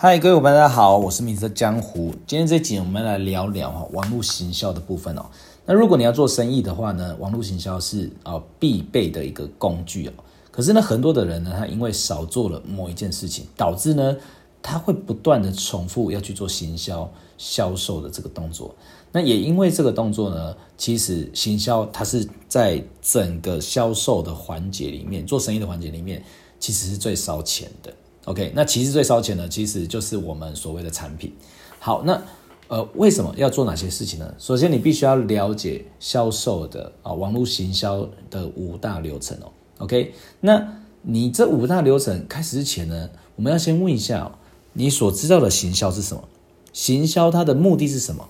[0.00, 1.52] 嗨，各位伙伴，大家好，我是 Mr.
[1.52, 2.14] 江湖。
[2.24, 5.26] 今天这集我们来聊聊哈网络行销的部分哦。
[5.66, 10.12] 那如果你要做生意的话呢，网络行销是啊必备的一个工具哦。
[10.52, 14.16] 可是呢，很多的人呢，他因为少做了某一件事情，导致呢，
[14.62, 18.72] 他会不断的重复要去做行销销售的这个动作。
[19.10, 26.22] 那也因为这个动作呢，其实行销它是在整个销售的环节里面，做生意的环节里面，
[26.60, 27.92] 其实是最烧钱的。
[28.28, 31.32] OK，那其实最烧钱的其实就是我们所谓的产品。
[31.78, 32.22] 好，那
[32.68, 34.34] 呃，为什么要做哪些事情呢？
[34.38, 39.50] 首先，你必须要了解销售的啊，网络行销的五大流程哦。
[39.78, 44.32] OK，那你这五大流程开始之前呢，我们要先问一下哦，
[44.74, 46.28] 你所知道的行销是什么？
[46.74, 48.28] 行销它的目的是什么？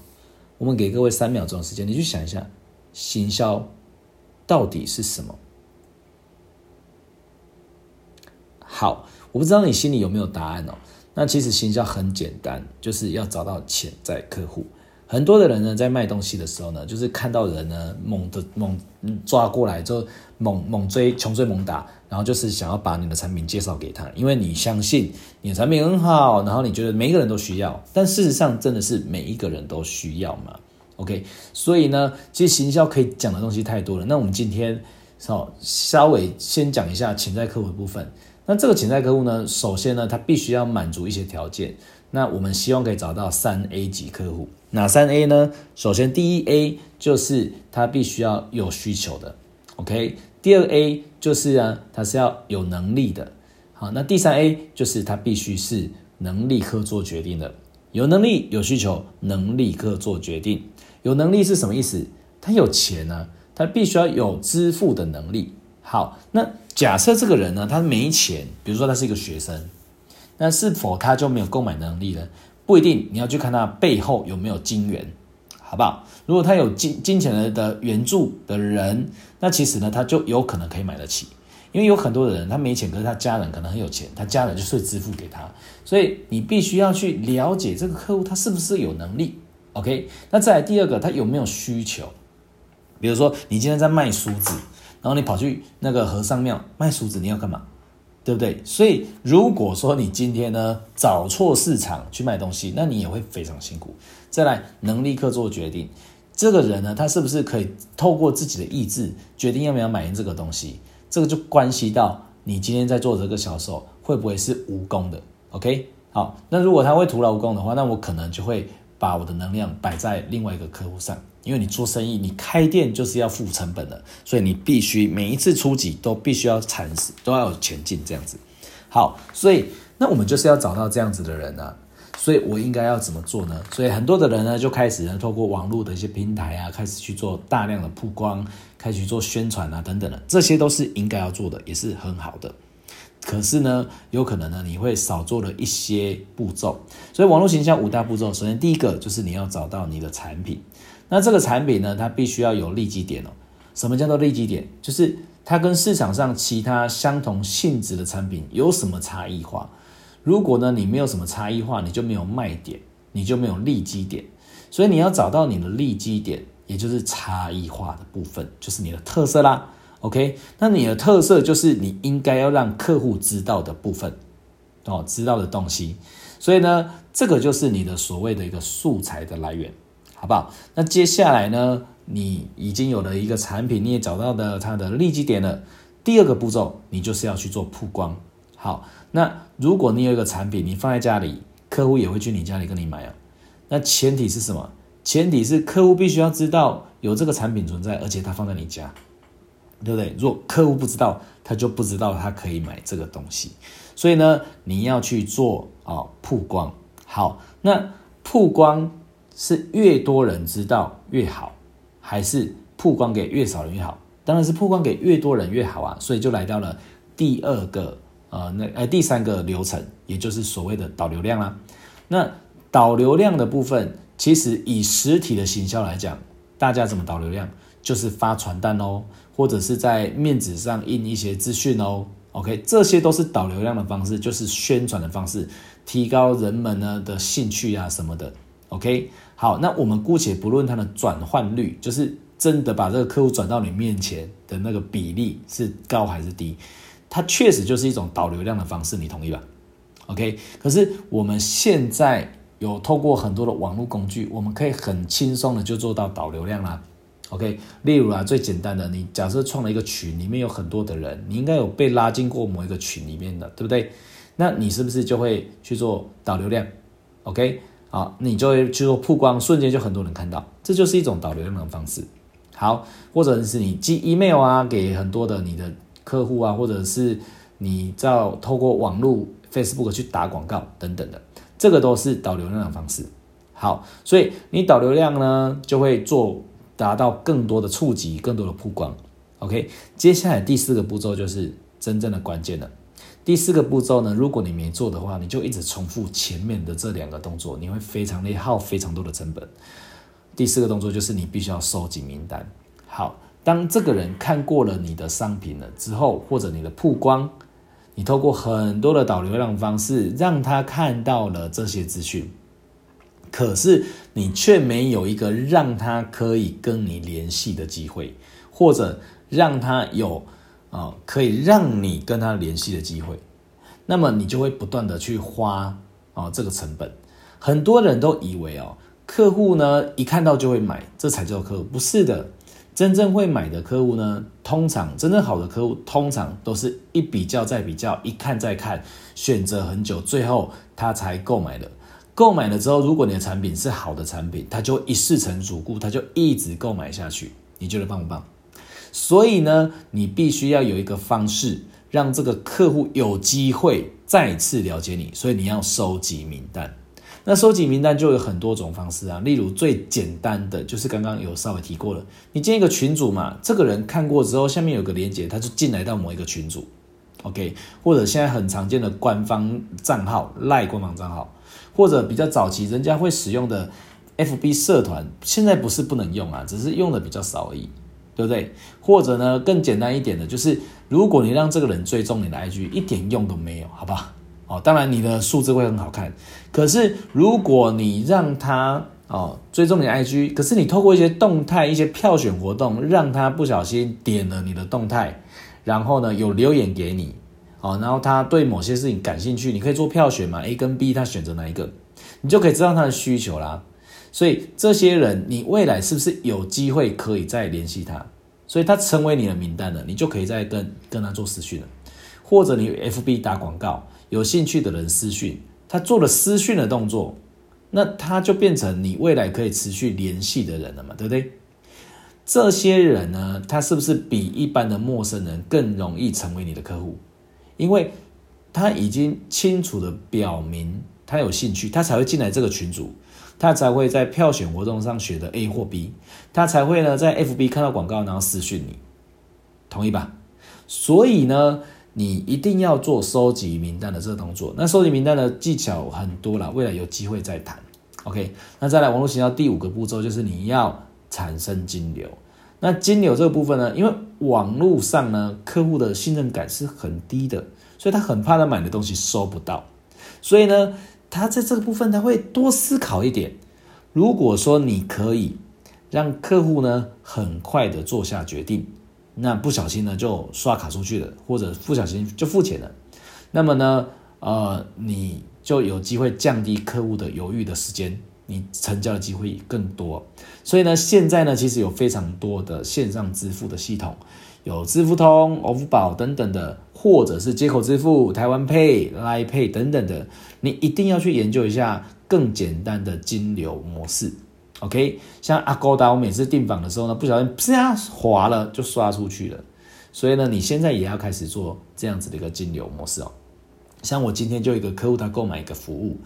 [0.59, 2.46] 我们给各位三秒钟的时间，你去想一下，
[2.92, 3.68] 行销
[4.46, 5.34] 到底是什么？
[8.60, 9.09] 好。
[9.32, 10.74] 我不知道你心里有没有答案哦。
[11.14, 14.65] 那其实行销很简单，就是要找到潜在客户。
[15.10, 18.79] 很多的人呢，在卖东西的时候呢，就是看到人呢猛的猛
[19.24, 20.06] 抓过来，就
[20.37, 30.54] 猛猛追，穷追猛打，然后就是想要把你的产品介绍给他，因为你相信你的产品很好，然后你觉得每一个人都需要，但事实上真的是每一个人都需要吗
[30.96, 34.04] ？OK，所以呢，其实行销可以讲的东西太多了。
[34.04, 34.84] 那我们今天
[35.18, 38.12] 稍稍微先讲一下潜在客户的部分。
[38.51, 41.77] 那这个潜在客户呢，首先呢，他必须要满足一些条件。
[42.13, 44.49] 那我们希望可以找到三 A 级客户。
[44.71, 45.52] 哪三 A 呢？
[45.77, 49.37] 首先第一 A 就是他必须要有需求的
[49.77, 50.16] ，OK。
[50.40, 53.32] 第二 A 就是啊，他是要有能力的。
[53.74, 57.55] 好，那第三 A 就是他必须是能立刻做决定的。
[57.93, 60.62] 有能力、有需求，能立刻做决定。
[61.02, 62.07] 有能力是什么意思？
[62.40, 65.53] 他有钱呢、啊，他必须要有支付的能力。
[65.88, 66.47] 好，那。
[66.75, 69.69] 假设这个人呢，他没钱，比如说他是一个学生，
[70.36, 72.28] 那是否他就没有购买能力呢？
[72.66, 75.04] 不一定，你要去看他背后有没有金源，
[75.60, 76.04] 好不好？
[76.25, 79.10] 如果他有金金钱的援助的人，
[79.41, 81.27] 那其实呢，他就有可能可以买得起，
[81.72, 85.53] 因为有很多的人他没钱，可是他家人可能很有钱，他家人就会支付给他，
[85.84, 89.37] 所以你必须要去了解这个客户他是不是有能力
[89.72, 90.09] ，OK？
[90.31, 92.09] 那再来第二个，他有没有需求？
[93.00, 94.53] 比如说你今天在卖梳子。
[95.00, 97.62] 然后你跑去那个和尚庙卖梳子，你要干嘛？
[98.25, 98.60] 对不对？
[98.62, 103.94] 所以如果说你今天呢找错市场去卖东西，那你也会非常辛苦。
[104.28, 105.88] 再来，能立刻做决定，
[106.34, 110.78] 这个人呢，他是不是可以透过自己的意志决定要不要买这个东西？
[111.09, 115.22] 这个就关系到你今天在做这个销售会不会是无功的
[115.53, 121.16] ？OK，好，那如果他会徒劳无功的话，那我可能就会把我的能量摆在另外一个客户上。
[121.44, 128.36] 因为你做生意，你开店就是要付成本的，所以你必须每一次出击都必须要产生，都要有前进这样子。
[128.91, 129.64] 好，所以
[129.97, 131.75] 那我们就是要找到这样子的人啊。
[132.19, 133.62] 所以我应该要怎么做呢？
[133.72, 138.44] 所以很多的人呢就开始呢透过网络的一些平台啊，开始去做大量的曝光，
[138.76, 142.53] 开始去做宣传啊等等的，这些都是应该要做的，也是很好的。
[143.28, 146.81] 可是呢，有可能呢你会少做了一些步骤。
[147.12, 150.62] 所以网络行销五大步骤，首先第一个就是你要找到你的产品。
[151.11, 153.31] 那这个产品呢，它必须要有利基点哦。
[153.75, 154.66] 什么叫做利基点？
[154.81, 159.69] 就是它跟市场上其他相同性质的产品有什么差异化。
[160.22, 162.81] 如果呢，你没有什么差异化，你就没有卖点，
[163.12, 164.25] 你就没有利基点。
[164.71, 169.69] 所以你要找到你的利基点，也就是差异化的部分，就是你的特色啦。
[170.00, 174.16] OK，那你的特色就是你应该要让客户知道的部分
[174.84, 175.97] 哦，知道的东西。
[176.38, 179.72] 所以呢，这个就是你的所谓的一个素材的来源。
[180.20, 180.53] 好不好？
[180.75, 181.82] 那接下来呢？
[182.06, 185.62] 你已经有了一个产品，你也找到了它的利基点了。
[186.03, 188.16] 第二个步骤，你就是要去做曝光。
[188.56, 193.15] 好，那如果你有一个产品，你放在家里，客户也会去你家里跟你买啊。
[193.69, 194.70] 那前提是什么？
[195.04, 198.92] 前提是客户必须要知道有这个产品存在，而且它放在你家，
[199.84, 200.15] 对不对？
[200.19, 203.53] 如果客户不知道，他就不知道他可以买这个东西。
[203.94, 206.72] 所以呢，你要去做啊曝光。
[207.07, 207.92] 好，那
[208.22, 208.91] 曝光。
[209.41, 211.53] 是越多人知道越好，
[212.01, 213.97] 还是曝光给越少人越好？
[214.25, 215.97] 当然是曝光给越多人越好啊！
[216.01, 216.77] 所以就来到了
[217.16, 217.97] 第二个
[218.30, 221.57] 呃，那呃第三个流程，也就是所谓的导流量啦。
[222.09, 222.28] 那
[222.72, 226.19] 导流量的部分，其实以实体的行销来讲，
[226.59, 227.49] 大家怎么导流量？
[227.81, 232.07] 就是发传单哦，或者是在面子上印一些资讯哦。
[232.33, 235.49] OK，这些都是导流量的方式，就是宣传的方式，
[235.87, 238.33] 提高人们呢的兴趣啊什么的。
[238.69, 239.10] OK。
[239.41, 246.57] 好，那我们姑且不论它的转换率，就是真的把这个客户转到你面前的那个比例是高还是低，
[247.09, 249.41] 它确实就是一种导流量的方式，你同意吧
[250.07, 252.28] OK，可是我们现在
[252.59, 256.82] 有透过很多的网络工具，我们可以很轻松的就做到导流量啦。
[257.31, 263.93] OK，例如啊，最简单的，你假设创了一个群，里面有很多的人，你应该有被拉进过某一个群里面的，对不对？
[264.37, 266.66] 那你是不是就会去做导流量
[267.25, 267.60] ？OK，
[267.90, 272.02] 好，你就会去做曝光，瞬间就很多人看到，这就是一种导流量的方式。
[272.54, 275.70] 好，或者是你寄 email 啊，给很多的你的
[276.04, 277.19] 客户啊，或者是
[277.58, 281.20] 你照透过网络 Facebook 去打广告等等的，
[281.58, 283.05] 这个都是导流量的方式。
[283.52, 286.43] 好，所以你导流量呢，就会做。
[286.78, 288.94] 达到更多的触及，更多的曝光。
[289.40, 292.70] OK，接下来第四个步骤就是真正的关键了。
[293.25, 299.49] 第四个步骤呢，如果你没做的话，你就一直重复前面的这两个动作，你会非常内耗，非常多的成本。
[300.37, 302.49] 第四个动作就是你必须要收集名单。
[302.87, 307.28] 好，当这个人看过了你的商品了之后，或者你的曝光，
[307.98, 312.30] 你透过很多的导流量方式，让他看到了这些资讯。
[313.32, 318.14] 可是你却没有一个让他可以跟你联系的机会，
[318.52, 320.24] 或者让他有
[320.70, 323.18] 啊可以让你跟他联系的机会，
[323.86, 325.76] 那么你就会不断的去花
[326.14, 326.92] 啊这个成本。
[327.40, 331.64] 很多人都以为哦，客户呢一看到就会买，这才叫客户。
[331.64, 332.28] 不是的，
[332.78, 338.80] 真正会买的客户呢，通常真正好的客户，通常都是一比较再比较，一看再看，
[339.16, 341.69] 选择很久，最后他才购买的。
[342.14, 347.32] 购买了之后，如果你的产品是好的产品，他就一试成主顾，他就一直购买下去。
[347.58, 348.25] 你觉得棒不棒？
[348.92, 355.10] 所以呢，你必须要有一个方式，让这个客户有机会再次了解你。
[355.12, 356.76] 所以你要收集名单。
[357.30, 362.02] 那收集名单就有很多种方式啊，例如最简单的就是刚刚有稍微提过了，
[362.32, 366.66] 你建一个群组嘛，这个人看过之后，下面有个连接，他就进来到某一个群组
[367.25, 367.54] ，OK，
[367.84, 371.30] 或者现在很常见的官方账号赖官方账号。
[371.76, 373.70] 或者比较早期人家会使用的
[374.16, 377.69] FB 社团，现在不是不能用啊，只是用的比较少而已，
[378.16, 378.54] 对不对？
[378.80, 380.58] 或者呢，更简单一点的，就是
[380.88, 384.14] 如果你让这个人追踪你的 IG，一点用都没有，好不好？
[384.48, 386.12] 哦，当然你的数字会很好看，
[386.50, 395.22] 可是如果你让他哦追踪你 IG，可是你透过一些动态、一些票选活动，让他不小心点了你的动态，
[395.64, 397.14] 然后呢有留言给你。
[397.60, 401.68] 哦，然后他对某些事情感兴趣，你可以做票选嘛，A 跟 B，他选择哪一个，
[402.20, 403.60] 你就可以知道他的需求啦。
[404.12, 408.06] 所以这些人，你未来是不是有机会可以再联系他？
[408.46, 411.66] 所以他成为你的名单了，你就可以再跟跟他做私讯了，
[412.22, 417.16] 或者你 FB 打广告，有兴趣的人私讯，他做了私讯的动作，
[417.70, 421.32] 那他就变成你未来可以持续联系的人了嘛，对不对？
[422.25, 426.99] 这些人呢，他是不是比一般的陌生人更容易成为你的客户？
[427.56, 427.93] 因为
[428.52, 432.93] 他已经清楚的表明他有兴趣，他才会进来这个群组，
[433.38, 435.93] 他才会在票选活动上选择 A 或 B，
[436.32, 438.78] 他才会呢在 FB 看到广告然后私讯你，
[439.70, 440.14] 同意吧？
[440.66, 441.61] 所以呢，
[441.93, 444.55] 你一定要做收集名单的这个动作。
[444.56, 447.58] 那收集名单的技巧很多了，未来有机会再谈。
[448.05, 452.08] OK，那再来网络行销第五个步骤就是你要产生金流。
[452.61, 457.44] 那金流这个部分呢，因为网络上呢，客户的信任感是很低的，
[457.79, 459.64] 所以他很怕他买的东西收不到，
[460.23, 460.75] 所以呢，
[461.11, 463.35] 他在这个部分他会多思考一点。
[463.92, 465.37] 如果说你可以
[465.90, 468.66] 让客户呢很快的做下决定，
[469.18, 472.70] 那不小心呢就刷卡出去了，或者不小心就付钱了，
[473.30, 473.87] 那么呢，
[474.20, 478.00] 呃，你就有机会降低客户的犹豫的时间。
[478.30, 480.06] 你成交的机会更多，
[480.44, 483.96] 所以呢，现在呢，其实有非常多的线上支付的系统，
[484.44, 490.06] 有支付通、欧付宝等等的，或者是接口支付、台湾 Pay、Line Pay 等等的，
[490.42, 494.12] 你一定要去研究一下更简单的金流模式。
[494.60, 499.38] OK，像阿勾达我每次订房的时候呢，不小心啪滑了就刷出去了，
[499.92, 503.12] 所以呢，你现在也要开始做这样子的一个金流模式哦。
[503.82, 505.96] 像我今天就一个客户，他购买一个服务。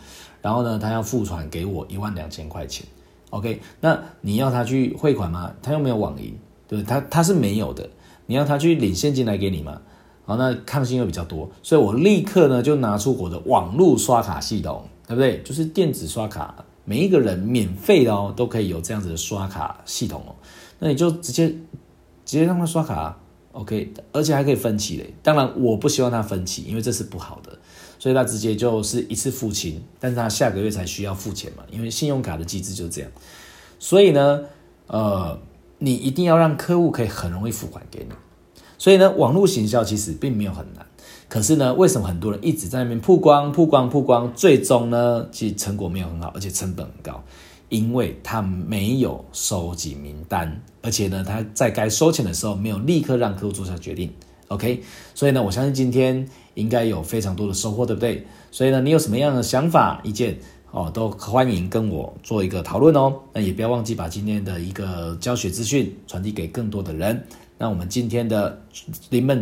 [0.42, 2.84] 然后呢，他要付款给我一万两千块钱
[3.30, 3.60] ，OK？
[3.80, 5.52] 那你要他去汇款吗？
[5.62, 6.88] 他又没有网银，对不对？
[6.88, 7.88] 他他是没有的。
[8.26, 9.80] 你要他去领现金来给你吗？
[10.24, 15.40] 好，那抗性又比较多，所以我立刻呢就拿出我的网络刷卡系统，对不对？
[15.42, 20.34] 就是电子刷卡，每一个人免费的哦，都可以有这样子的刷卡系统哦。
[20.78, 21.58] 那你就直接直
[22.24, 23.16] 接让他刷卡
[23.52, 23.92] ，OK？
[24.12, 25.14] 而且还可以分期嘞。
[25.22, 27.56] 当然，我不希望他分期，因为这是不好的。
[27.98, 33.08] 所以他直接就是一次付清，但是他下个月才需要付钱嘛，因为信用卡的机制就是这样。
[33.78, 34.40] 所以呢，
[34.88, 35.38] 呃，
[35.78, 38.12] 你一定要让客户可以很容易付款给你。
[38.82, 40.84] 所以呢，网络行销其实并没有很难，
[41.28, 47.22] 可是呢，为什么很多人一直在那边曝光、曝光、曝光，最终呢，其实成果没有很好，而且成本很高，
[47.68, 54.12] 因为他没有收集名单，而且呢，他在该收钱的时候没有立刻让客户做下决定。
[54.48, 54.82] OK，
[55.14, 58.26] 所以呢，我相信今天应该有非常多的收获，对不对？
[58.50, 60.36] 所以呢，你有什么样的想法、意见
[60.72, 63.14] 哦，都欢迎跟我做一个讨论哦。
[63.32, 67.24] 那也不要忘记把今天的一个教学资讯传递给更多的人。
[67.62, 68.60] 那我们今天的
[69.10, 69.40] 零本，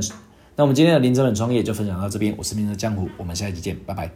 [0.55, 2.35] 那我们今天的零成本创业就分享到这边。
[2.37, 4.11] 我是明哲江湖，我们下一期见，拜拜。